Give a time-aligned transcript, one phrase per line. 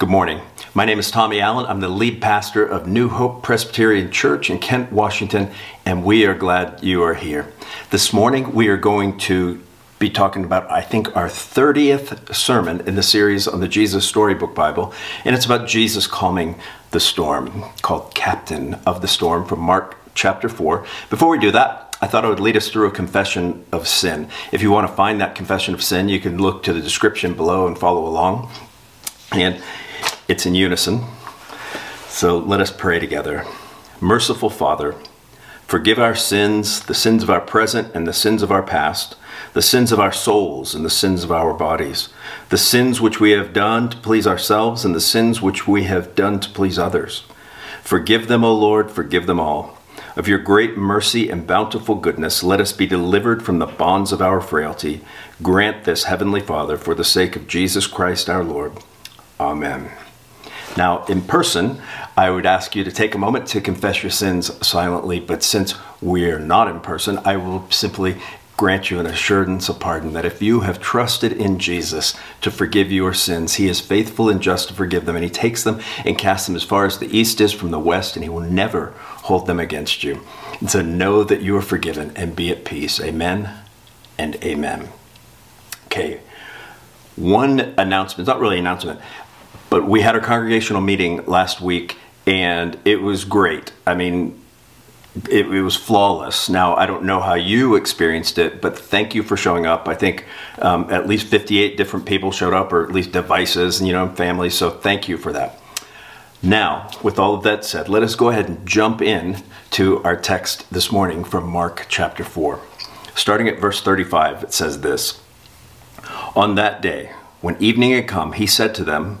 [0.00, 0.40] Good morning.
[0.72, 1.66] My name is Tommy Allen.
[1.66, 5.50] I'm the lead pastor of New Hope Presbyterian Church in Kent, Washington,
[5.84, 7.52] and we are glad you are here.
[7.90, 9.62] This morning we are going to
[9.98, 14.54] be talking about, I think, our 30th sermon in the series on the Jesus Storybook
[14.54, 14.94] Bible,
[15.26, 16.58] and it's about Jesus calming
[16.92, 20.82] the storm, called Captain of the Storm from Mark chapter 4.
[21.10, 24.30] Before we do that, I thought I would lead us through a confession of sin.
[24.50, 27.34] If you want to find that confession of sin, you can look to the description
[27.34, 28.50] below and follow along.
[29.32, 29.62] And
[30.30, 31.02] it's in unison.
[32.06, 33.44] So let us pray together.
[34.00, 34.94] Merciful Father,
[35.66, 39.16] forgive our sins, the sins of our present and the sins of our past,
[39.54, 42.10] the sins of our souls and the sins of our bodies,
[42.48, 46.14] the sins which we have done to please ourselves and the sins which we have
[46.14, 47.24] done to please others.
[47.82, 49.78] Forgive them, O Lord, forgive them all.
[50.14, 54.22] Of your great mercy and bountiful goodness, let us be delivered from the bonds of
[54.22, 55.00] our frailty.
[55.42, 58.78] Grant this, Heavenly Father, for the sake of Jesus Christ our Lord.
[59.40, 59.90] Amen.
[60.76, 61.80] Now, in person,
[62.16, 65.74] I would ask you to take a moment to confess your sins silently, but since
[66.00, 68.16] we're not in person, I will simply
[68.56, 72.92] grant you an assurance of pardon that if you have trusted in Jesus to forgive
[72.92, 76.18] your sins, he is faithful and just to forgive them, and he takes them and
[76.18, 78.92] casts them as far as the east is from the west, and he will never
[78.98, 80.20] hold them against you.
[80.60, 83.00] And so know that you are forgiven and be at peace.
[83.00, 83.50] Amen
[84.18, 84.90] and amen.
[85.86, 86.20] Okay,
[87.16, 89.00] one announcement, not really an announcement.
[89.70, 93.72] But we had our congregational meeting last week and it was great.
[93.86, 94.40] I mean,
[95.28, 96.48] it, it, was flawless.
[96.48, 99.88] Now, I don't know how you experienced it, but thank you for showing up.
[99.88, 100.26] I think
[100.58, 104.54] um, at least 58 different people showed up, or at least devices, you know, families.
[104.54, 105.60] So thank you for that.
[106.42, 110.16] Now, with all of that said, let us go ahead and jump in to our
[110.16, 112.60] text this morning from Mark chapter 4.
[113.14, 115.20] Starting at verse 35, it says this
[116.34, 119.20] On that day, when evening had come, he said to them,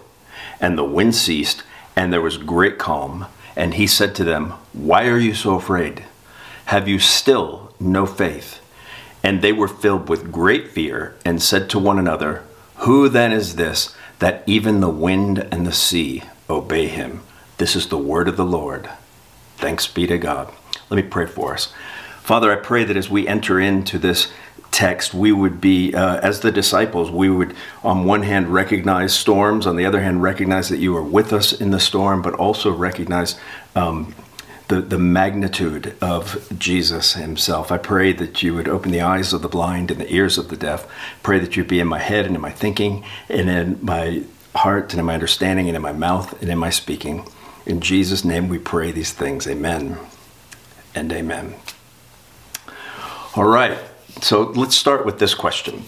[0.61, 1.63] And the wind ceased,
[1.95, 3.25] and there was great calm.
[3.55, 6.05] And he said to them, Why are you so afraid?
[6.65, 8.61] Have you still no faith?
[9.23, 12.43] And they were filled with great fear, and said to one another,
[12.77, 17.23] Who then is this, that even the wind and the sea obey him?
[17.57, 18.89] This is the word of the Lord.
[19.57, 20.51] Thanks be to God.
[20.89, 21.73] Let me pray for us.
[22.21, 24.31] Father, I pray that as we enter into this
[24.71, 29.67] text, we would be, uh, as the disciples, we would, on one hand, recognize storms,
[29.67, 32.71] on the other hand, recognize that you are with us in the storm, but also
[32.71, 33.37] recognize
[33.75, 34.15] um,
[34.69, 37.71] the, the magnitude of Jesus himself.
[37.71, 40.47] I pray that you would open the eyes of the blind and the ears of
[40.47, 40.87] the deaf.
[41.21, 44.23] Pray that you'd be in my head and in my thinking and in my
[44.55, 47.27] heart and in my understanding and in my mouth and in my speaking.
[47.65, 49.45] In Jesus' name we pray these things.
[49.45, 49.97] Amen
[50.95, 51.55] and amen.
[53.35, 53.77] All right.
[54.21, 55.83] So let's start with this question.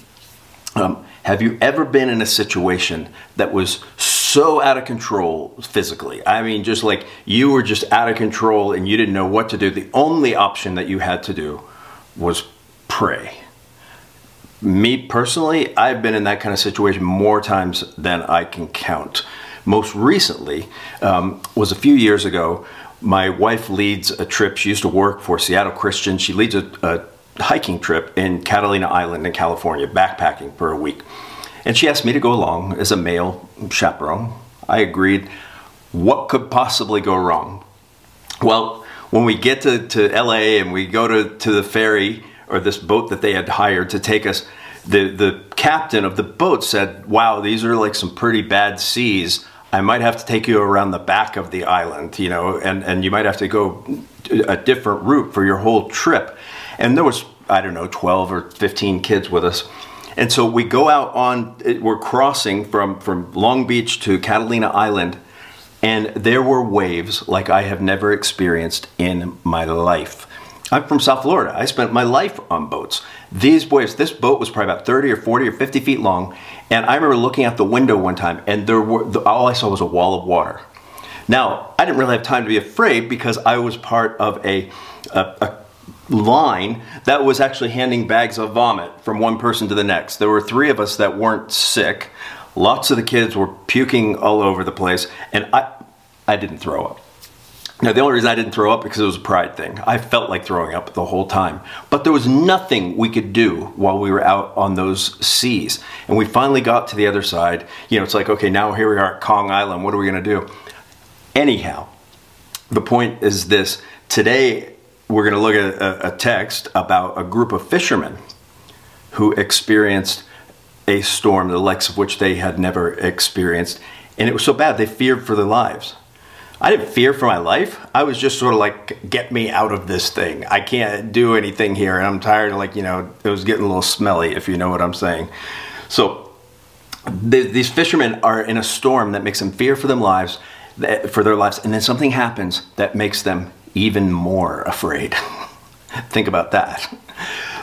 [0.75, 6.25] Um, have you ever been in a situation that was so out of control physically?
[6.25, 9.49] I mean, just like you were just out of control and you didn't know what
[9.49, 9.69] to do.
[9.69, 11.61] The only option that you had to do
[12.15, 12.43] was
[12.87, 13.37] pray.
[14.61, 19.25] Me personally, I've been in that kind of situation more times than I can count.
[19.65, 20.67] Most recently
[21.01, 22.65] um, was a few years ago.
[23.01, 24.57] My wife leads a trip.
[24.57, 26.17] She used to work for Seattle Christian.
[26.17, 27.05] She leads a, a
[27.39, 31.01] hiking trip in Catalina Island in California, backpacking for a week.
[31.65, 34.33] And she asked me to go along as a male chaperone.
[34.67, 35.29] I agreed.
[35.91, 37.63] What could possibly go wrong?
[38.41, 42.59] Well, when we get to, to LA and we go to, to the ferry or
[42.59, 44.45] this boat that they had hired to take us,
[44.85, 49.45] the, the captain of the boat said, Wow, these are like some pretty bad seas.
[49.71, 52.83] I might have to take you around the back of the island, you know, and,
[52.83, 53.85] and you might have to go
[54.47, 56.37] a different route for your whole trip.
[56.77, 59.67] And there was, I don't know, 12 or 15 kids with us.
[60.15, 65.17] And so we go out on, we're crossing from, from Long Beach to Catalina Island,
[65.81, 70.27] and there were waves like I have never experienced in my life.
[70.71, 71.53] I'm from South Florida.
[71.55, 73.03] I spent my life on boats.
[73.31, 76.35] These boys, this boat was probably about 30 or 40 or 50 feet long,
[76.69, 79.69] and I remember looking out the window one time, and there were all I saw
[79.69, 80.61] was a wall of water.
[81.27, 84.69] Now, I didn't really have time to be afraid because I was part of a,
[85.11, 85.62] a, a
[86.09, 90.17] line that was actually handing bags of vomit from one person to the next.
[90.17, 92.09] There were three of us that weren't sick.
[92.55, 95.71] Lots of the kids were puking all over the place, and I,
[96.27, 96.99] I didn't throw up.
[97.81, 99.77] Now, the only reason I didn't throw up because it was a pride thing.
[99.85, 101.59] I felt like throwing up the whole time.
[101.89, 105.83] But there was nothing we could do while we were out on those seas.
[106.07, 107.67] And we finally got to the other side.
[107.89, 109.83] You know, it's like, okay, now here we are at Kong Island.
[109.83, 110.49] What are we going to do?
[111.35, 111.89] Anyhow,
[112.69, 114.72] the point is this today
[115.07, 118.17] we're going to look at a, a text about a group of fishermen
[119.11, 120.23] who experienced
[120.87, 123.79] a storm, the likes of which they had never experienced.
[124.17, 125.95] And it was so bad they feared for their lives.
[126.59, 127.79] I didn't fear for my life.
[127.93, 130.45] I was just sort of like, get me out of this thing.
[130.45, 131.97] I can't do anything here.
[131.97, 134.55] And I'm tired of like, you know, it was getting a little smelly, if you
[134.55, 135.27] know what I'm saying.
[135.89, 136.31] So
[137.29, 140.39] th- these fishermen are in a storm that makes them fear for them lives,
[141.09, 141.59] for their lives.
[141.59, 145.15] And then something happens that makes them even more afraid.
[146.09, 146.95] Think about that.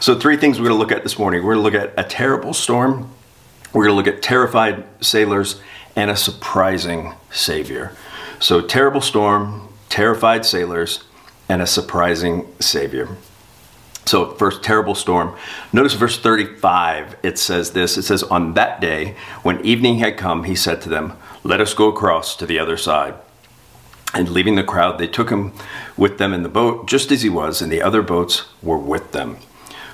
[0.00, 1.42] So three things we're going to look at this morning.
[1.42, 3.10] We're going to look at a terrible storm.
[3.72, 5.60] We're going to look at terrified sailors
[5.96, 7.92] and a surprising savior.
[8.40, 11.04] So, terrible storm, terrified sailors,
[11.46, 13.08] and a surprising Savior.
[14.06, 15.36] So, first, terrible storm.
[15.74, 20.44] Notice verse 35, it says this it says, On that day, when evening had come,
[20.44, 21.12] he said to them,
[21.44, 23.14] Let us go across to the other side.
[24.12, 25.52] And leaving the crowd, they took him
[25.96, 29.12] with them in the boat, just as he was, and the other boats were with
[29.12, 29.38] them.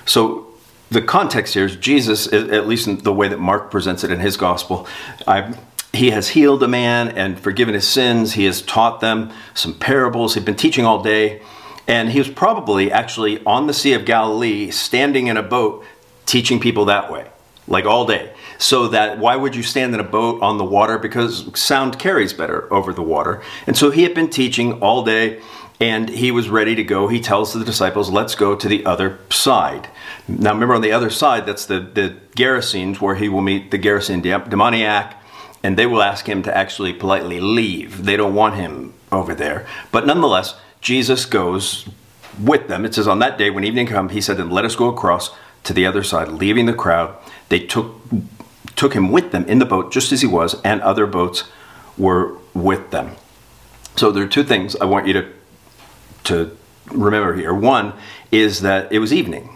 [0.05, 0.47] So,
[0.89, 4.21] the context here is Jesus, at least in the way that Mark presents it in
[4.21, 4.87] his gospel.
[5.27, 5.53] I
[5.93, 8.33] he has healed a man and forgiven his sins.
[8.33, 10.35] He has taught them some parables.
[10.35, 11.41] He'd been teaching all day.
[11.87, 15.85] And he was probably actually on the Sea of Galilee, standing in a boat,
[16.25, 17.27] teaching people that way,
[17.67, 18.33] like all day.
[18.57, 20.97] So that why would you stand in a boat on the water?
[20.97, 23.41] Because sound carries better over the water.
[23.65, 25.41] And so he had been teaching all day
[25.79, 27.07] and he was ready to go.
[27.07, 29.89] He tells the disciples, let's go to the other side.
[30.27, 33.77] Now remember on the other side, that's the, the Gerasenes where he will meet the
[33.77, 35.21] Gerasene demoniac
[35.63, 38.05] and they will ask him to actually politely leave.
[38.05, 39.67] They don't want him over there.
[39.91, 41.87] But nonetheless, Jesus goes
[42.41, 42.85] with them.
[42.85, 45.31] It says, On that day, when evening came, he said Let us go across
[45.63, 46.29] to the other side.
[46.29, 47.15] Leaving the crowd,
[47.49, 47.99] they took,
[48.77, 51.43] took him with them in the boat, just as he was, and other boats
[51.97, 53.15] were with them.
[53.97, 55.33] So there are two things I want you to,
[56.25, 56.57] to
[56.91, 57.53] remember here.
[57.53, 57.93] One
[58.31, 59.49] is that it was evening.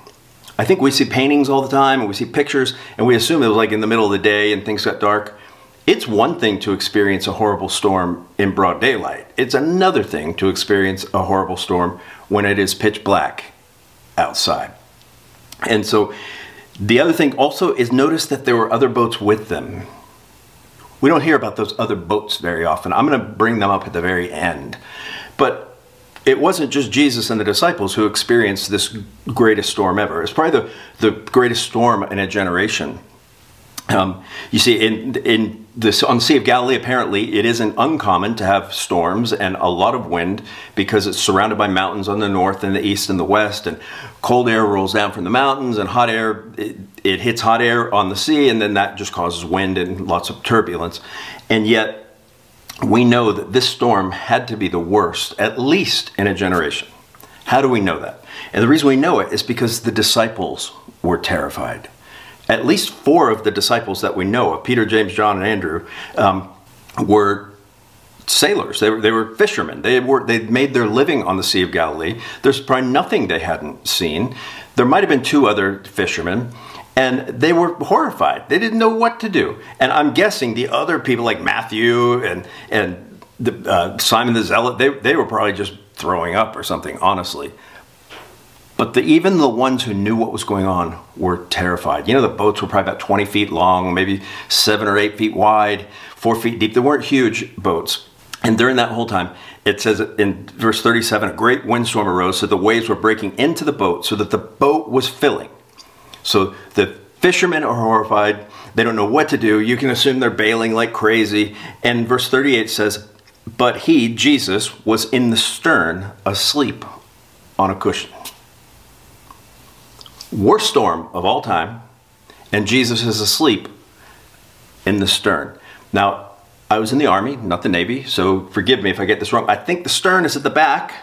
[0.57, 3.41] I think we see paintings all the time and we see pictures and we assume
[3.43, 5.37] it was like in the middle of the day and things got dark.
[5.87, 9.27] It's one thing to experience a horrible storm in broad daylight.
[9.37, 13.45] It's another thing to experience a horrible storm when it is pitch black
[14.17, 14.71] outside.
[15.67, 16.13] And so
[16.79, 19.83] the other thing also is notice that there were other boats with them.
[20.99, 22.93] We don't hear about those other boats very often.
[22.93, 24.77] I'm going to bring them up at the very end.
[25.37, 25.77] But
[26.25, 28.95] it wasn't just Jesus and the disciples who experienced this
[29.27, 30.21] greatest storm ever.
[30.21, 30.69] It's probably the,
[30.99, 32.99] the greatest storm in a generation.
[33.89, 38.35] Um, you see, in, in this, on the Sea of Galilee, apparently it isn't uncommon
[38.35, 40.41] to have storms and a lot of wind
[40.75, 43.79] because it's surrounded by mountains on the north and the east and the west, and
[44.21, 47.93] cold air rolls down from the mountains, and hot air it, it hits hot air
[47.93, 50.99] on the sea, and then that just causes wind and lots of turbulence.
[51.49, 52.05] And yet,
[52.83, 56.87] we know that this storm had to be the worst, at least in a generation.
[57.45, 58.23] How do we know that?
[58.53, 60.71] And the reason we know it is because the disciples
[61.01, 61.89] were terrified
[62.51, 65.87] at least four of the disciples that we know of, Peter, James, John, and Andrew,
[66.17, 66.49] um,
[66.99, 67.51] were
[68.27, 68.81] sailors.
[68.81, 69.81] They were, they were fishermen.
[69.81, 72.19] They were they made their living on the Sea of Galilee.
[72.41, 74.35] There's probably nothing they hadn't seen.
[74.75, 76.51] There might have been two other fishermen,
[76.95, 78.49] and they were horrified.
[78.49, 79.57] They didn't know what to do.
[79.79, 84.77] And I'm guessing the other people like Matthew and and the, uh, Simon the Zealot,
[84.77, 86.97] they they were probably just throwing up or something.
[86.99, 87.53] Honestly,
[88.81, 92.07] but the, even the ones who knew what was going on were terrified.
[92.07, 95.35] You know, the boats were probably about 20 feet long, maybe seven or eight feet
[95.35, 95.85] wide,
[96.15, 96.73] four feet deep.
[96.73, 98.09] They weren't huge boats.
[98.41, 99.35] And during that whole time,
[99.65, 103.63] it says in verse 37 a great windstorm arose, so the waves were breaking into
[103.63, 105.51] the boat, so that the boat was filling.
[106.23, 106.87] So the
[107.19, 108.47] fishermen are horrified.
[108.73, 109.59] They don't know what to do.
[109.59, 111.55] You can assume they're bailing like crazy.
[111.83, 113.07] And verse 38 says,
[113.45, 116.83] But he, Jesus, was in the stern, asleep
[117.59, 118.09] on a cushion
[120.31, 121.81] worst storm of all time,
[122.51, 123.67] and Jesus is asleep
[124.85, 125.57] in the stern.
[125.93, 126.31] Now,
[126.69, 129.33] I was in the Army, not the Navy, so forgive me if I get this
[129.33, 129.49] wrong.
[129.49, 130.93] I think the stern is at the back,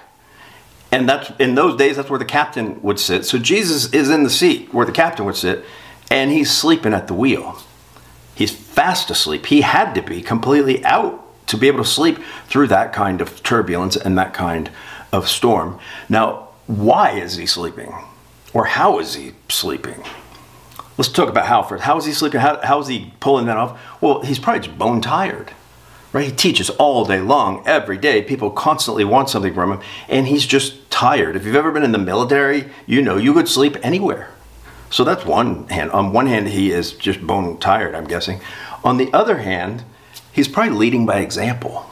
[0.90, 3.26] and that's in those days that's where the captain would sit.
[3.26, 5.64] So Jesus is in the seat where the captain would sit,
[6.10, 7.58] and he's sleeping at the wheel.
[8.34, 9.46] He's fast asleep.
[9.46, 13.42] He had to be completely out to be able to sleep through that kind of
[13.42, 14.70] turbulence and that kind
[15.12, 15.78] of storm.
[16.08, 17.92] Now, why is he sleeping?
[18.52, 20.02] Or how is he sleeping?
[20.96, 21.80] Let's talk about Halford.
[21.80, 22.40] How is he sleeping?
[22.40, 23.80] How, how is he pulling that off?
[24.00, 25.52] Well, he's probably just bone tired,
[26.12, 26.24] right?
[26.24, 28.22] He teaches all day long, every day.
[28.22, 31.36] People constantly want something from him, and he's just tired.
[31.36, 34.30] If you've ever been in the military, you know you could sleep anywhere.
[34.90, 35.90] So that's one hand.
[35.92, 38.40] On one hand, he is just bone tired, I'm guessing.
[38.82, 39.84] On the other hand,
[40.32, 41.86] he's probably leading by example.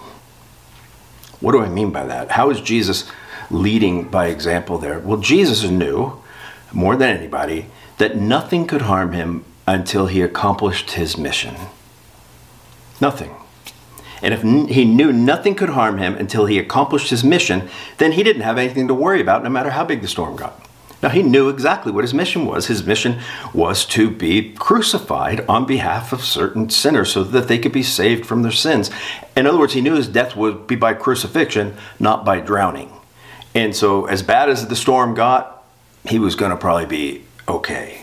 [1.40, 2.32] What do I mean by that?
[2.32, 3.08] How is Jesus
[3.50, 4.98] leading by example there?
[4.98, 6.20] Well, Jesus knew
[6.72, 7.66] more than anybody
[7.98, 11.54] that nothing could harm him until he accomplished his mission.
[13.00, 13.34] Nothing.
[14.22, 17.68] And if he knew nothing could harm him until he accomplished his mission,
[17.98, 20.66] then he didn't have anything to worry about no matter how big the storm got.
[21.02, 22.66] Now, he knew exactly what his mission was.
[22.66, 23.20] His mission
[23.52, 28.24] was to be crucified on behalf of certain sinners so that they could be saved
[28.24, 28.90] from their sins.
[29.36, 32.90] In other words, he knew his death would be by crucifixion, not by drowning.
[33.54, 35.55] And so, as bad as the storm got,
[36.08, 38.02] he was going to probably be okay.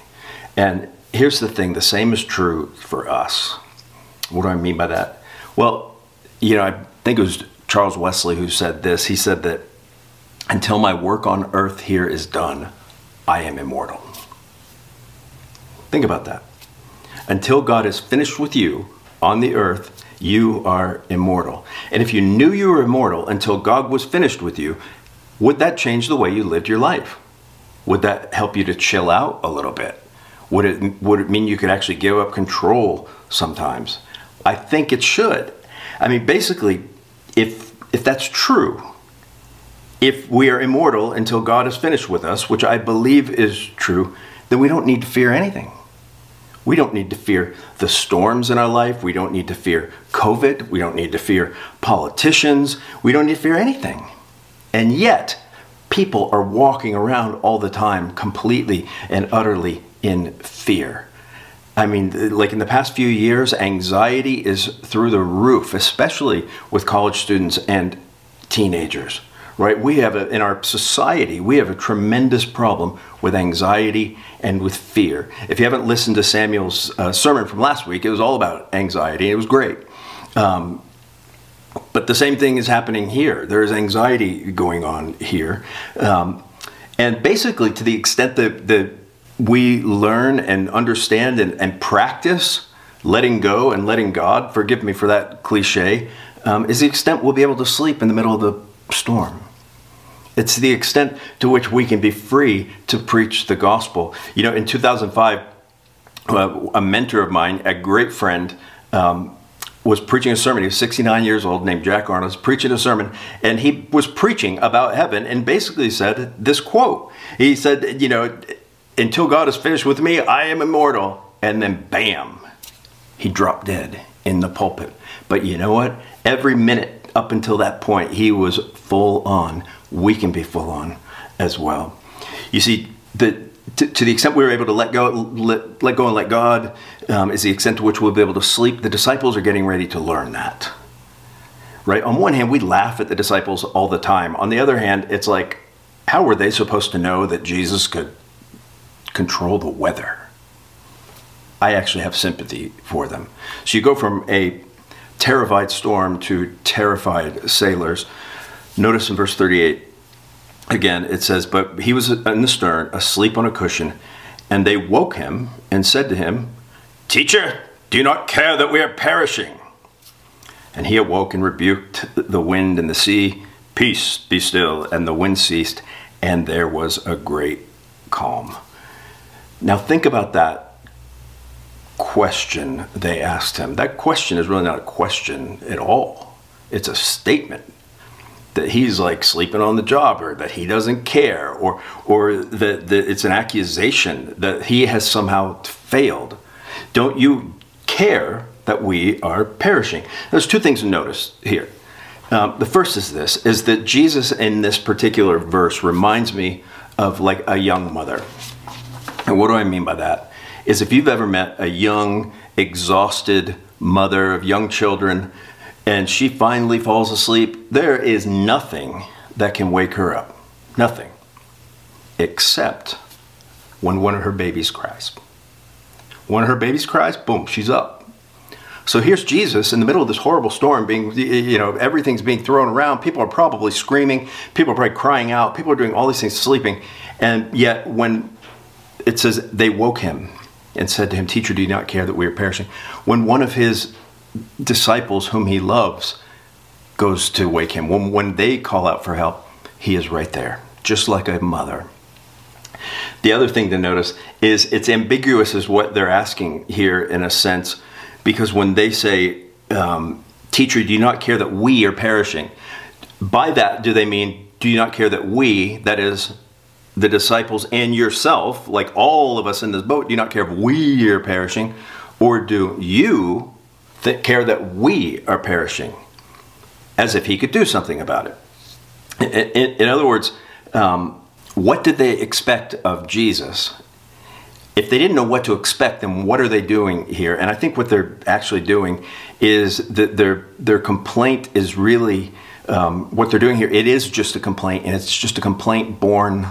[0.55, 3.53] And here's the thing the same is true for us.
[4.29, 5.21] What do I mean by that?
[5.55, 5.95] Well,
[6.39, 9.05] you know, I think it was Charles Wesley who said this.
[9.05, 9.61] He said that
[10.49, 12.69] until my work on earth here is done,
[13.27, 14.01] I am immortal.
[15.89, 16.43] Think about that.
[17.27, 18.87] Until God is finished with you
[19.21, 21.65] on the earth, you are immortal.
[21.91, 24.77] And if you knew you were immortal until God was finished with you,
[25.39, 27.17] would that change the way you lived your life?
[27.85, 29.99] Would that help you to chill out a little bit?
[30.49, 33.99] Would it, would it mean you could actually give up control sometimes?
[34.45, 35.53] I think it should.
[35.99, 36.83] I mean, basically,
[37.35, 38.81] if, if that's true,
[39.99, 44.15] if we are immortal until God is finished with us, which I believe is true,
[44.49, 45.71] then we don't need to fear anything.
[46.65, 49.03] We don't need to fear the storms in our life.
[49.03, 50.69] We don't need to fear COVID.
[50.69, 52.77] We don't need to fear politicians.
[53.01, 54.05] We don't need to fear anything.
[54.71, 55.39] And yet,
[55.93, 61.07] people are walking around all the time completely and utterly in fear.
[61.77, 66.87] I mean, like in the past few years, anxiety is through the roof, especially with
[66.87, 67.95] college students and
[68.49, 69.21] teenagers,
[69.59, 69.79] right?
[69.79, 74.75] We have a, in our society, we have a tremendous problem with anxiety and with
[74.75, 75.29] fear.
[75.47, 78.73] If you haven't listened to Samuel's uh, sermon from last week, it was all about
[78.73, 79.29] anxiety.
[79.29, 79.77] It was great.
[80.35, 80.81] Um,
[81.91, 83.45] but the same thing is happening here.
[83.45, 85.63] There is anxiety going on here.
[85.99, 86.43] Um,
[86.97, 88.91] and basically, to the extent that, that
[89.39, 92.67] we learn and understand and, and, practice
[93.03, 96.09] letting go and letting God, forgive me for that cliche,
[96.45, 99.41] um, is the extent we'll be able to sleep in the middle of the storm.
[100.35, 104.15] It's the extent to which we can be free to preach the gospel.
[104.35, 105.41] You know, in 2005,
[106.29, 108.55] uh, a mentor of mine, a great friend,
[108.91, 109.35] um,
[109.83, 110.63] was preaching a sermon.
[110.63, 113.11] He was 69 years old, named Jack Arnold, was preaching a sermon,
[113.41, 117.11] and he was preaching about heaven and basically said this quote.
[117.37, 118.37] He said, You know,
[118.97, 121.33] until God is finished with me, I am immortal.
[121.41, 122.39] And then, bam,
[123.17, 124.93] he dropped dead in the pulpit.
[125.27, 125.95] But you know what?
[126.23, 129.65] Every minute up until that point, he was full on.
[129.91, 130.97] We can be full on
[131.37, 131.99] as well.
[132.51, 135.95] You see, the to, to, the extent we were able to let go, let, let
[135.95, 136.75] go and let God,
[137.09, 138.81] um, is the extent to which we'll be able to sleep.
[138.81, 140.71] The disciples are getting ready to learn that.
[141.85, 142.03] Right?
[142.03, 144.35] On one hand, we laugh at the disciples all the time.
[144.35, 145.57] On the other hand, it's like,
[146.07, 148.15] how were they supposed to know that Jesus could
[149.13, 150.19] control the weather?
[151.61, 153.29] I actually have sympathy for them.
[153.65, 154.61] So you go from a
[155.17, 158.05] terrified storm to terrified sailors.
[158.77, 159.92] Notice in verse 38
[160.69, 163.93] again, it says, But he was in the stern, asleep on a cushion,
[164.49, 166.53] and they woke him and said to him,
[167.07, 169.59] Teacher, do you not care that we are perishing?
[170.73, 173.43] And he awoke and rebuked the wind and the sea.
[173.75, 174.85] Peace, be still.
[174.91, 175.81] And the wind ceased,
[176.21, 177.59] and there was a great
[178.09, 178.55] calm.
[179.61, 180.73] Now think about that
[181.97, 183.75] question they asked him.
[183.75, 186.35] That question is really not a question at all,
[186.71, 187.72] it's a statement
[188.53, 192.87] that he's like sleeping on the job or that he doesn't care or or that,
[192.87, 196.37] that it's an accusation that he has somehow failed.
[196.93, 197.55] Don't you
[197.87, 200.03] care that we are perishing?
[200.31, 201.67] There's two things to notice here.
[202.31, 206.63] Um, the first is this is that jesus in this particular verse reminds me
[206.97, 208.23] of like a young mother.
[209.25, 210.31] And what do i mean by that?
[210.65, 215.31] Is if you've ever met a young exhausted mother of young children
[215.85, 219.03] and she finally falls asleep, there is nothing
[219.35, 220.37] that can wake her up.
[220.77, 221.11] Nothing.
[222.17, 222.93] Except
[223.81, 225.11] when one of her babies cries.
[226.27, 228.09] One of her babies cries, boom, she's up.
[228.85, 232.43] So here's Jesus in the middle of this horrible storm, being, you know, everything's being
[232.43, 232.99] thrown around.
[232.99, 234.27] People are probably screaming.
[234.53, 235.55] People are probably crying out.
[235.55, 236.81] People are doing all these things, sleeping.
[237.19, 238.35] And yet, when
[239.05, 240.29] it says they woke him,
[240.75, 242.65] and said to him, Teacher, do you not care that we are perishing?
[243.05, 243.95] When one of his
[244.61, 246.19] disciples, whom he loves,
[246.97, 249.47] goes to wake him, when, when they call out for help,
[249.77, 251.85] he is right there, just like a mother.
[253.21, 257.29] The other thing to notice is it's ambiguous as what they're asking here in a
[257.29, 257.81] sense,
[258.23, 262.51] because when they say, um, Teacher, do you not care that we are perishing?
[263.19, 266.33] By that, do they mean, do you not care that we, that is,
[266.95, 270.43] the disciples and yourself, like all of us in this boat, do you not care
[270.43, 271.73] if we are perishing?
[272.19, 273.52] Or do you
[274.03, 275.93] care that we are perishing?
[276.97, 278.37] As if he could do something about it.
[279.19, 280.33] In, in, in other words,
[280.73, 281.21] um,
[281.55, 283.73] what did they expect of Jesus?
[284.75, 287.35] If they didn't know what to expect, then what are they doing here?
[287.35, 289.05] And I think what they're actually doing
[289.39, 292.31] is that their their complaint is really
[292.67, 293.69] um, what they're doing here.
[293.69, 296.47] It is just a complaint, and it's just a complaint born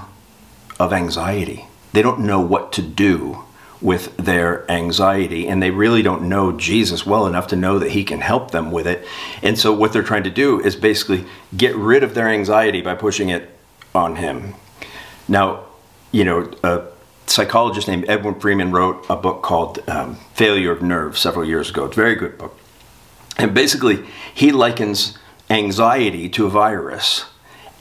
[0.78, 1.66] of anxiety.
[1.92, 3.44] They don't know what to do
[3.82, 8.04] with their anxiety, and they really don't know Jesus well enough to know that He
[8.04, 9.06] can help them with it.
[9.42, 11.24] And so, what they're trying to do is basically
[11.56, 13.50] get rid of their anxiety by pushing it
[13.94, 14.54] on Him.
[15.28, 15.64] Now,
[16.12, 16.84] you know, a
[17.26, 21.86] psychologist named Edwin Friedman wrote a book called um, Failure of Nerve several years ago.
[21.86, 22.56] It's a very good book.
[23.38, 25.18] And basically, he likens
[25.50, 27.24] anxiety to a virus.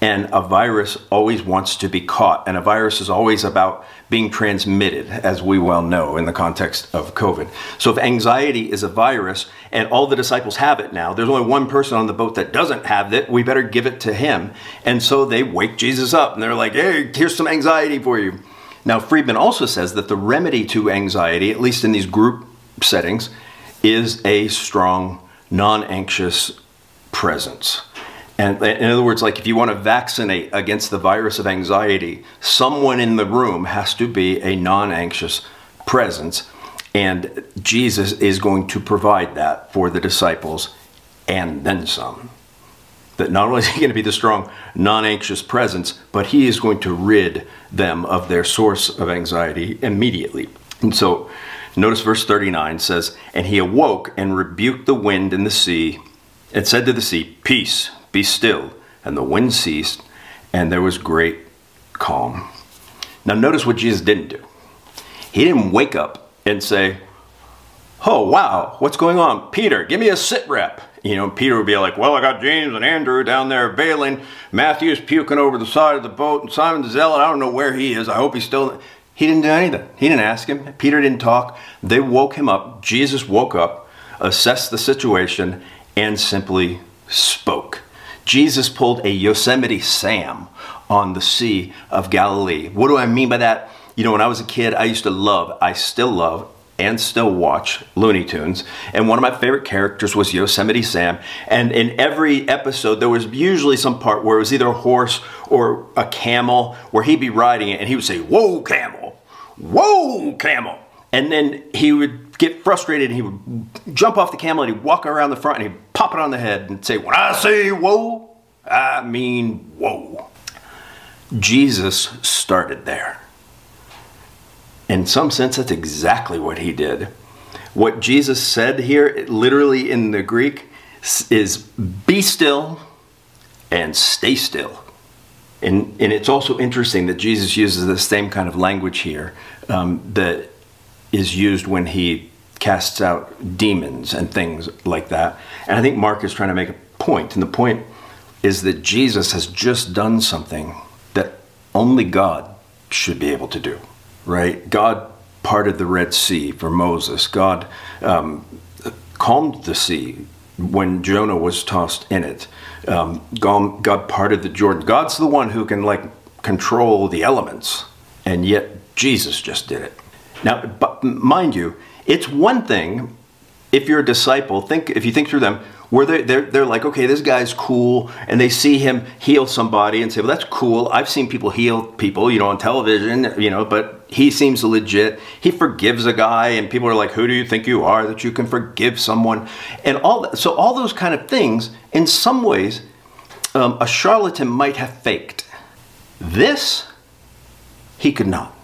[0.01, 4.31] And a virus always wants to be caught, and a virus is always about being
[4.31, 7.47] transmitted, as we well know in the context of COVID.
[7.77, 11.47] So, if anxiety is a virus and all the disciples have it now, there's only
[11.47, 14.51] one person on the boat that doesn't have it, we better give it to him.
[14.83, 18.39] And so they wake Jesus up and they're like, hey, here's some anxiety for you.
[18.83, 22.47] Now, Friedman also says that the remedy to anxiety, at least in these group
[22.81, 23.29] settings,
[23.83, 26.59] is a strong, non anxious
[27.11, 27.81] presence.
[28.37, 32.23] And in other words, like if you want to vaccinate against the virus of anxiety,
[32.39, 35.45] someone in the room has to be a non anxious
[35.85, 36.49] presence.
[36.93, 40.73] And Jesus is going to provide that for the disciples
[41.27, 42.29] and then some.
[43.17, 46.47] That not only is he going to be the strong, non anxious presence, but he
[46.47, 50.49] is going to rid them of their source of anxiety immediately.
[50.81, 51.29] And so,
[51.75, 55.99] notice verse 39 says, And he awoke and rebuked the wind and the sea,
[56.53, 58.73] and said to the sea, Peace, be still.
[59.03, 60.03] And the wind ceased,
[60.53, 61.39] and there was great
[61.93, 62.49] calm.
[63.25, 64.43] Now, notice what Jesus didn't do.
[65.31, 66.97] He didn't wake up and say,
[68.05, 69.51] Oh, wow, what's going on?
[69.51, 70.81] Peter, give me a sit rep.
[71.03, 74.21] You know, Peter would be like, Well, I got James and Andrew down there bailing.
[74.51, 77.51] Matthew's puking over the side of the boat, and Simon the Zealot, I don't know
[77.51, 78.09] where he is.
[78.09, 78.81] I hope he's still.
[79.13, 79.87] He didn't do anything.
[79.97, 80.73] He didn't ask him.
[80.73, 81.57] Peter didn't talk.
[81.83, 82.81] They woke him up.
[82.81, 83.87] Jesus woke up,
[84.19, 85.61] assessed the situation,
[85.95, 87.81] and simply spoke.
[88.25, 90.47] Jesus pulled a Yosemite Sam
[90.89, 92.69] on the Sea of Galilee.
[92.69, 93.69] What do I mean by that?
[93.95, 96.49] You know, when I was a kid, I used to love, I still love,
[96.81, 98.63] and still watch Looney Tunes.
[98.93, 101.19] And one of my favorite characters was Yosemite Sam.
[101.47, 105.21] And in every episode, there was usually some part where it was either a horse
[105.47, 109.21] or a camel where he'd be riding it and he would say, Whoa, camel!
[109.57, 110.79] Whoa, camel!
[111.11, 114.83] And then he would get frustrated and he would jump off the camel and he'd
[114.83, 117.33] walk around the front and he'd pop it on the head and say, When I
[117.33, 118.29] say whoa,
[118.65, 120.29] I mean whoa.
[121.39, 123.19] Jesus started there.
[124.89, 127.07] In some sense, that's exactly what he did.
[127.73, 130.67] What Jesus said here, literally in the Greek,
[131.29, 132.79] is be still
[133.69, 134.83] and stay still.
[135.61, 139.33] And, and it's also interesting that Jesus uses the same kind of language here
[139.69, 140.50] um, that
[141.11, 145.37] is used when he casts out demons and things like that.
[145.67, 147.85] And I think Mark is trying to make a point, and the point
[148.43, 150.75] is that Jesus has just done something
[151.13, 151.39] that
[151.75, 152.55] only God
[152.89, 153.79] should be able to do
[154.25, 154.69] right?
[154.69, 155.11] God
[155.43, 157.27] parted the Red Sea for Moses.
[157.27, 157.67] God
[158.01, 158.45] um,
[159.13, 160.25] calmed the sea
[160.57, 162.47] when Jonah was tossed in it.
[162.87, 164.85] Um, God, God parted the Jordan.
[164.85, 166.03] God's the one who can like
[166.41, 167.85] control the elements,
[168.25, 169.93] and yet Jesus just did it.
[170.43, 171.75] Now, but mind you,
[172.05, 173.15] it's one thing
[173.71, 174.61] if you're a disciple.
[174.61, 178.09] Think if you think through them where they're, they're, they're like, okay, this guy's cool,
[178.27, 180.87] and they see him heal somebody and say, well, that's cool.
[180.87, 185.19] I've seen people heal people, you know, on television, you know, but he seems legit.
[185.41, 188.23] He forgives a guy, and people are like, who do you think you are that
[188.23, 189.49] you can forgive someone?
[189.83, 190.37] And all that.
[190.37, 192.83] So, all those kind of things, in some ways,
[193.53, 195.45] um, a charlatan might have faked.
[196.21, 196.87] This,
[197.97, 198.55] he could not.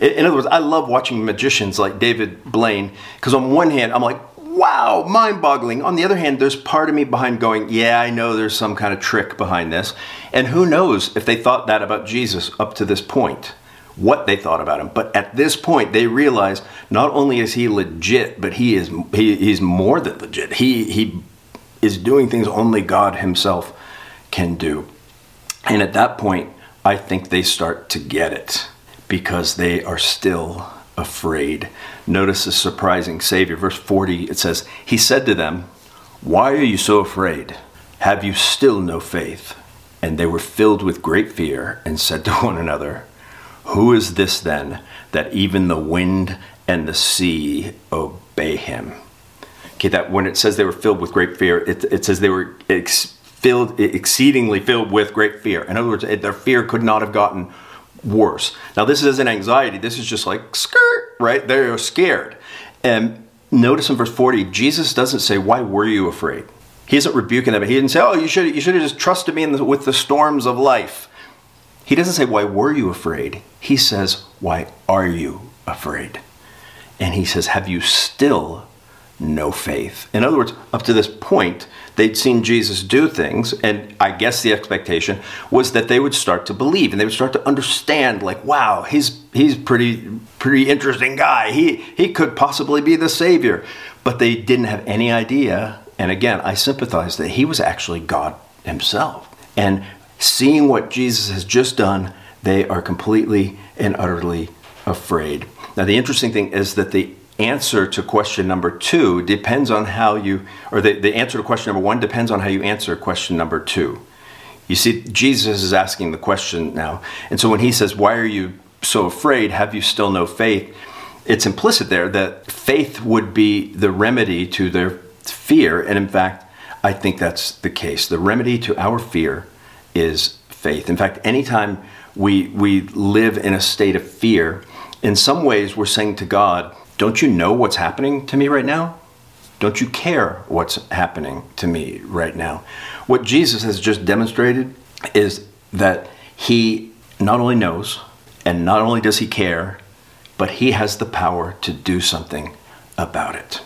[0.00, 4.02] In other words, I love watching magicians like David Blaine because on one hand, I'm
[4.02, 5.82] like, wow, mind boggling.
[5.82, 8.74] On the other hand, there's part of me behind going, yeah, I know there's some
[8.76, 9.94] kind of trick behind this.
[10.32, 13.54] And who knows if they thought that about Jesus up to this point.
[13.96, 14.90] what they thought about him.
[14.92, 19.36] But at this point, they realize not only is he legit, but he is he,
[19.36, 20.54] he's more than legit.
[20.54, 21.22] He he
[21.82, 23.72] is doing things only God Himself
[24.30, 24.86] can do.
[25.64, 26.50] And at that point,
[26.84, 28.68] I think they start to get it
[29.08, 31.68] because they are still afraid.
[32.06, 33.56] Notice the surprising Savior.
[33.56, 35.68] Verse 40, it says, He said to them,
[36.20, 37.56] Why are you so afraid?
[38.00, 39.56] Have you still no faith?
[40.02, 43.04] And they were filled with great fear and said to one another,
[43.64, 46.38] Who is this then that even the wind
[46.68, 48.92] and the sea obey him?
[49.74, 52.30] Okay, that when it says they were filled with great fear, it, it says they
[52.30, 55.62] were ex- filled, exceedingly filled with great fear.
[55.64, 57.52] In other words, their fear could not have gotten
[58.06, 58.56] worse.
[58.76, 59.78] Now, this isn't anxiety.
[59.78, 61.46] This is just like skirt, right?
[61.46, 62.36] They're scared.
[62.82, 66.44] And notice in verse 40, Jesus doesn't say, Why were you afraid?
[66.86, 67.62] He isn't rebuking them.
[67.62, 69.92] He didn't say, "Oh, you should you should have just trusted me the, with the
[69.92, 71.08] storms of life."
[71.84, 76.20] He doesn't say, "Why were you afraid?" He says, "Why are you afraid?"
[77.00, 78.68] And he says, "Have you still
[79.18, 83.94] no faith?" In other words, up to this point, they'd seen Jesus do things, and
[84.00, 85.18] I guess the expectation
[85.50, 88.82] was that they would start to believe and they would start to understand, like, "Wow,
[88.82, 91.52] he's he's pretty pretty interesting guy.
[91.52, 93.64] He he could possibly be the savior."
[94.04, 98.34] But they didn't have any idea and again, I sympathize that he was actually God
[98.64, 99.28] himself.
[99.56, 99.84] And
[100.18, 104.50] seeing what Jesus has just done, they are completely and utterly
[104.84, 105.46] afraid.
[105.76, 110.16] Now, the interesting thing is that the answer to question number two depends on how
[110.16, 113.36] you, or the, the answer to question number one depends on how you answer question
[113.36, 114.00] number two.
[114.68, 117.02] You see, Jesus is asking the question now.
[117.30, 119.50] And so when he says, Why are you so afraid?
[119.50, 120.74] Have you still no faith?
[121.24, 124.90] It's implicit there that faith would be the remedy to their
[125.22, 125.80] fear.
[125.80, 126.44] And in fact,
[126.82, 128.08] I think that's the case.
[128.08, 129.46] The remedy to our fear
[129.94, 130.88] is faith.
[130.88, 131.82] In fact, anytime
[132.14, 134.62] we, we live in a state of fear,
[135.02, 138.64] in some ways we're saying to God, Don't you know what's happening to me right
[138.64, 138.98] now?
[139.58, 142.64] Don't you care what's happening to me right now?
[143.06, 144.74] What Jesus has just demonstrated
[145.14, 148.00] is that he not only knows
[148.44, 149.78] and not only does he care,
[150.38, 152.54] but he has the power to do something
[152.98, 153.62] about it.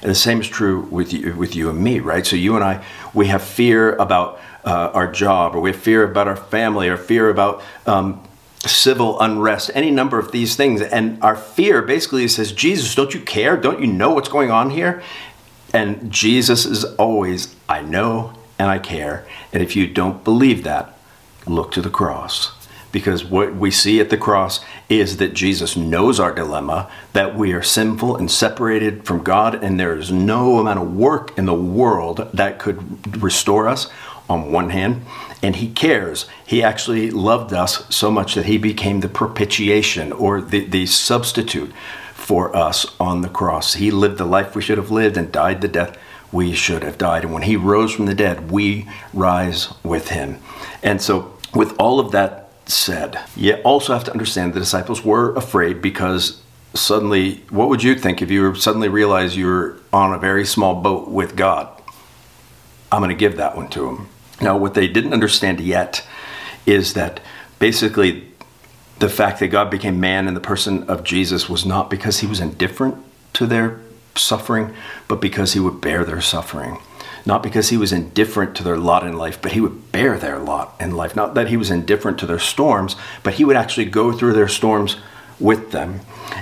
[0.00, 2.26] And the same is true with you, with you and me, right?
[2.26, 6.04] So you and I, we have fear about uh, our job, or we have fear
[6.04, 8.22] about our family, or fear about um,
[8.68, 10.80] civil unrest, any number of these things.
[10.80, 13.56] And our fear basically says, Jesus, don't you care?
[13.56, 15.02] Don't you know what's going on here?
[15.72, 19.26] And Jesus is always, I know and I care.
[19.52, 20.96] And if you don't believe that,
[21.46, 22.52] look to the cross
[22.94, 27.52] because what we see at the cross is that Jesus knows our dilemma, that we
[27.52, 31.52] are sinful and separated from God, and there is no amount of work in the
[31.52, 33.90] world that could restore us
[34.30, 35.02] on one hand,
[35.44, 36.26] and He cares.
[36.46, 41.72] He actually loved us so much that He became the propitiation or the, the substitute
[42.14, 43.74] for us on the cross.
[43.74, 45.98] He lived the life we should have lived and died the death
[46.32, 47.24] we should have died.
[47.24, 50.38] And when He rose from the dead, we rise with Him.
[50.82, 53.20] And so, with all of that said.
[53.36, 56.40] You also have to understand the disciples were afraid because
[56.72, 60.80] suddenly, what would you think if you suddenly realized you were on a very small
[60.80, 61.68] boat with God?
[62.90, 64.08] I'm going to give that one to them.
[64.40, 66.06] Now, what they didn't understand yet
[66.66, 67.20] is that
[67.58, 68.28] basically
[68.98, 72.26] the fact that God became man in the person of Jesus was not because he
[72.26, 72.96] was indifferent
[73.34, 73.80] to their
[74.16, 74.74] suffering,
[75.08, 76.78] but because he would bear their suffering
[77.26, 80.38] not because he was indifferent to their lot in life, but he would bear their
[80.38, 81.16] lot in life.
[81.16, 84.48] Not that he was indifferent to their storms, but he would actually go through their
[84.48, 84.96] storms
[85.40, 86.00] with them.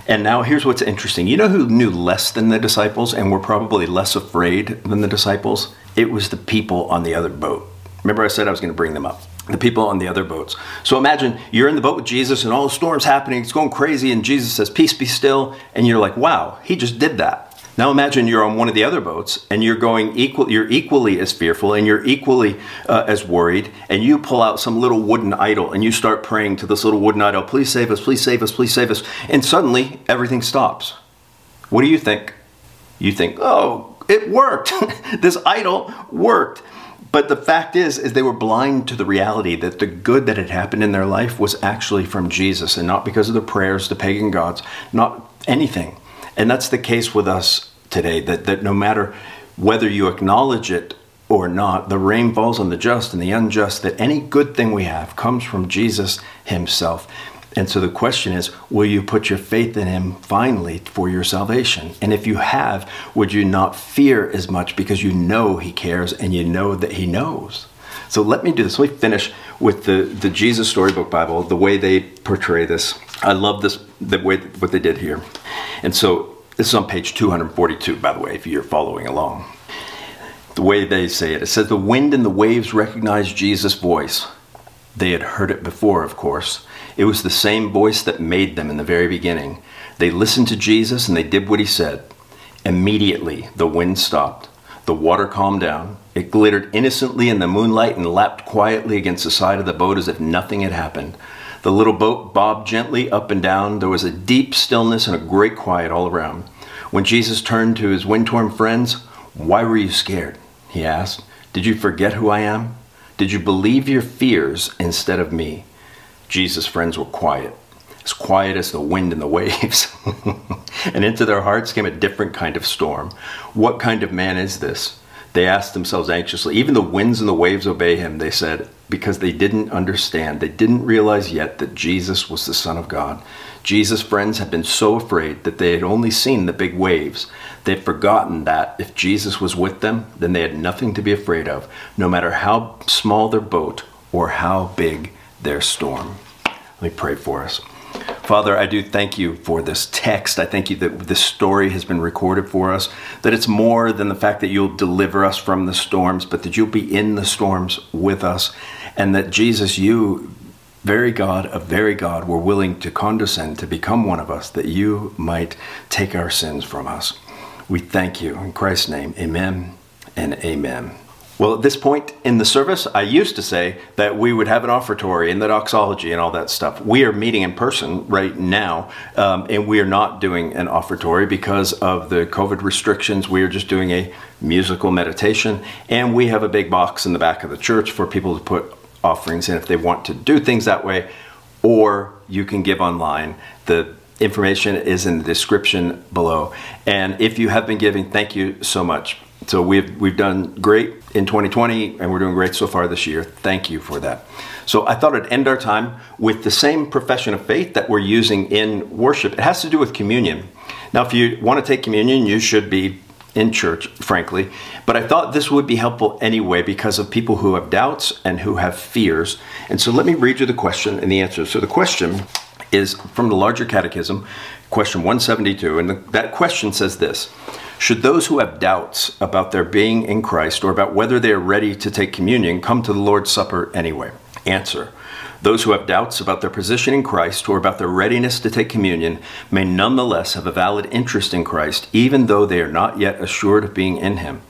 [0.09, 1.27] And now here's what's interesting.
[1.27, 5.09] You know who knew less than the disciples and were probably less afraid than the
[5.09, 5.75] disciples?
[5.95, 7.72] It was the people on the other boat.
[8.03, 9.23] Remember, I said I was going to bring them up.
[9.49, 10.57] The people on the other boats.
[10.85, 13.71] So imagine you're in the boat with Jesus and all the storms happening, it's going
[13.71, 15.57] crazy, and Jesus says, Peace be still.
[15.75, 17.53] And you're like, Wow, he just did that.
[17.79, 20.51] Now imagine you're on one of the other boats and you're going equal.
[20.51, 23.71] You're equally as fearful and you're equally uh, as worried.
[23.89, 27.01] And you pull out some little wooden idol and you start praying to this little
[27.01, 28.01] wooden idol, "Please save us!
[28.01, 28.53] Please save us!
[28.53, 30.95] Please save us!" And suddenly everything stops.
[31.71, 32.35] What do you think?
[32.99, 34.71] You think, "Oh, it worked!
[35.23, 36.63] this idol worked."
[37.13, 40.39] But the fact is, is they were blind to the reality that the good that
[40.39, 43.87] had happened in their life was actually from Jesus and not because of the prayers
[43.89, 44.63] to pagan gods,
[44.95, 45.97] not anything.
[46.39, 49.15] And that's the case with us today, that, that no matter
[49.57, 50.95] whether you acknowledge it
[51.29, 54.73] or not, the rain falls on the just and the unjust, that any good thing
[54.73, 57.07] we have comes from Jesus himself.
[57.55, 61.25] And so the question is, will you put your faith in him finally for your
[61.25, 61.93] salvation?
[62.01, 66.13] And if you have, would you not fear as much because you know he cares
[66.13, 67.67] and you know that he knows?
[68.09, 68.79] So let me do this.
[68.79, 72.99] Let me finish with the, the Jesus Storybook Bible, the way they portray this.
[73.23, 75.23] I love this, the way what they did here.
[75.83, 79.45] And so this is on page 242, by the way, if you're following along.
[80.55, 84.27] The way they say it, it says, The wind and the waves recognized Jesus' voice.
[84.95, 86.67] They had heard it before, of course.
[86.97, 89.63] It was the same voice that made them in the very beginning.
[89.99, 92.03] They listened to Jesus and they did what he said.
[92.65, 94.49] Immediately, the wind stopped.
[94.87, 95.97] The water calmed down.
[96.15, 99.97] It glittered innocently in the moonlight and lapped quietly against the side of the boat
[99.97, 101.17] as if nothing had happened.
[101.63, 103.79] The little boat bobbed gently up and down.
[103.79, 106.43] There was a deep stillness and a great quiet all around.
[106.91, 108.95] When Jesus turned to his wind torn friends,
[109.35, 110.39] Why were you scared?
[110.69, 111.23] he asked.
[111.53, 112.77] Did you forget who I am?
[113.17, 115.65] Did you believe your fears instead of me?
[116.33, 117.55] Jesus' friends were quiet,
[118.03, 119.95] as quiet as the wind and the waves.
[120.95, 123.11] and into their hearts came a different kind of storm.
[123.53, 124.99] What kind of man is this?
[125.35, 126.57] They asked themselves anxiously.
[126.57, 130.41] Even the winds and the waves obey him, they said, because they didn't understand.
[130.41, 133.23] They didn't realize yet that Jesus was the Son of God.
[133.63, 137.27] Jesus' friends had been so afraid that they had only seen the big waves.
[137.65, 141.13] They had forgotten that if Jesus was with them, then they had nothing to be
[141.13, 145.13] afraid of, no matter how small their boat or how big
[145.43, 146.17] their storm.
[146.45, 147.61] Let me pray for us.
[148.23, 150.39] Father, I do thank you for this text.
[150.39, 152.89] I thank you that this story has been recorded for us,
[153.23, 156.57] that it's more than the fact that you'll deliver us from the storms, but that
[156.57, 158.55] you'll be in the storms with us,
[158.97, 160.35] and that Jesus, you,
[160.85, 164.67] very God of very God, were willing to condescend to become one of us, that
[164.67, 165.57] you might
[165.91, 167.19] take our sins from us.
[167.69, 168.37] We thank you.
[168.39, 169.75] In Christ's name, amen
[170.17, 170.93] and amen.
[171.43, 174.63] Well, at this point in the service, I used to say that we would have
[174.63, 176.81] an offertory and the doxology and all that stuff.
[176.83, 181.27] We are meeting in person right now, um, and we are not doing an offertory
[181.27, 183.29] because of the COVID restrictions.
[183.29, 187.19] We are just doing a musical meditation, and we have a big box in the
[187.19, 190.39] back of the church for people to put offerings in if they want to do
[190.39, 191.11] things that way,
[191.61, 193.35] or you can give online.
[193.67, 196.55] The information is in the description below.
[196.87, 199.19] And if you have been giving, thank you so much.
[199.47, 203.25] So we've we've done great in 2020 and we're doing great so far this year.
[203.25, 204.25] Thank you for that.
[204.67, 207.99] So I thought I'd end our time with the same profession of faith that we're
[207.99, 209.33] using in worship.
[209.33, 210.49] It has to do with communion.
[210.93, 213.01] Now if you want to take communion, you should be
[213.35, 214.51] in church, frankly.
[214.87, 218.41] But I thought this would be helpful anyway because of people who have doubts and
[218.41, 219.39] who have fears.
[219.69, 221.47] And so let me read you the question and the answer.
[221.47, 222.25] So the question
[222.71, 224.27] is from the larger catechism,
[224.71, 225.79] question 172.
[225.79, 227.31] And the, that question says this
[227.83, 231.41] should those who have doubts about their being in Christ or about whether they are
[231.41, 234.13] ready to take communion come to the Lord's Supper anyway?
[234.47, 234.93] Answer.
[235.43, 238.69] Those who have doubts about their position in Christ or about their readiness to take
[238.69, 239.19] communion
[239.51, 243.65] may nonetheless have a valid interest in Christ, even though they are not yet assured
[243.65, 244.43] of being in Him.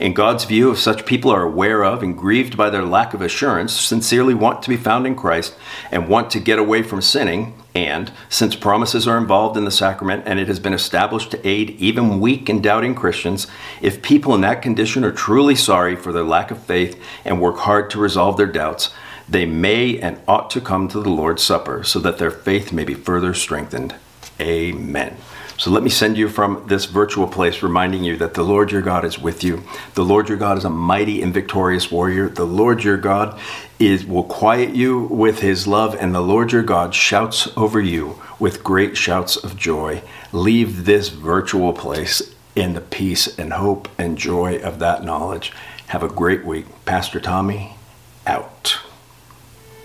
[0.00, 3.20] In God's view, if such people are aware of and grieved by their lack of
[3.20, 5.56] assurance, sincerely want to be found in Christ,
[5.90, 10.24] and want to get away from sinning, and since promises are involved in the sacrament
[10.26, 13.48] and it has been established to aid even weak and doubting Christians,
[13.80, 17.58] if people in that condition are truly sorry for their lack of faith and work
[17.58, 18.92] hard to resolve their doubts,
[19.28, 22.84] they may and ought to come to the Lord's Supper so that their faith may
[22.84, 23.94] be further strengthened.
[24.40, 25.16] Amen.
[25.58, 28.80] So let me send you from this virtual place, reminding you that the Lord your
[28.80, 29.64] God is with you.
[29.94, 32.28] The Lord your God is a mighty and victorious warrior.
[32.28, 33.36] The Lord your God
[33.80, 38.20] is will quiet you with his love, and the Lord your God shouts over you
[38.38, 40.00] with great shouts of joy.
[40.30, 42.22] Leave this virtual place
[42.54, 45.52] in the peace and hope and joy of that knowledge.
[45.88, 46.66] Have a great week.
[46.84, 47.74] Pastor Tommy,
[48.28, 48.78] out.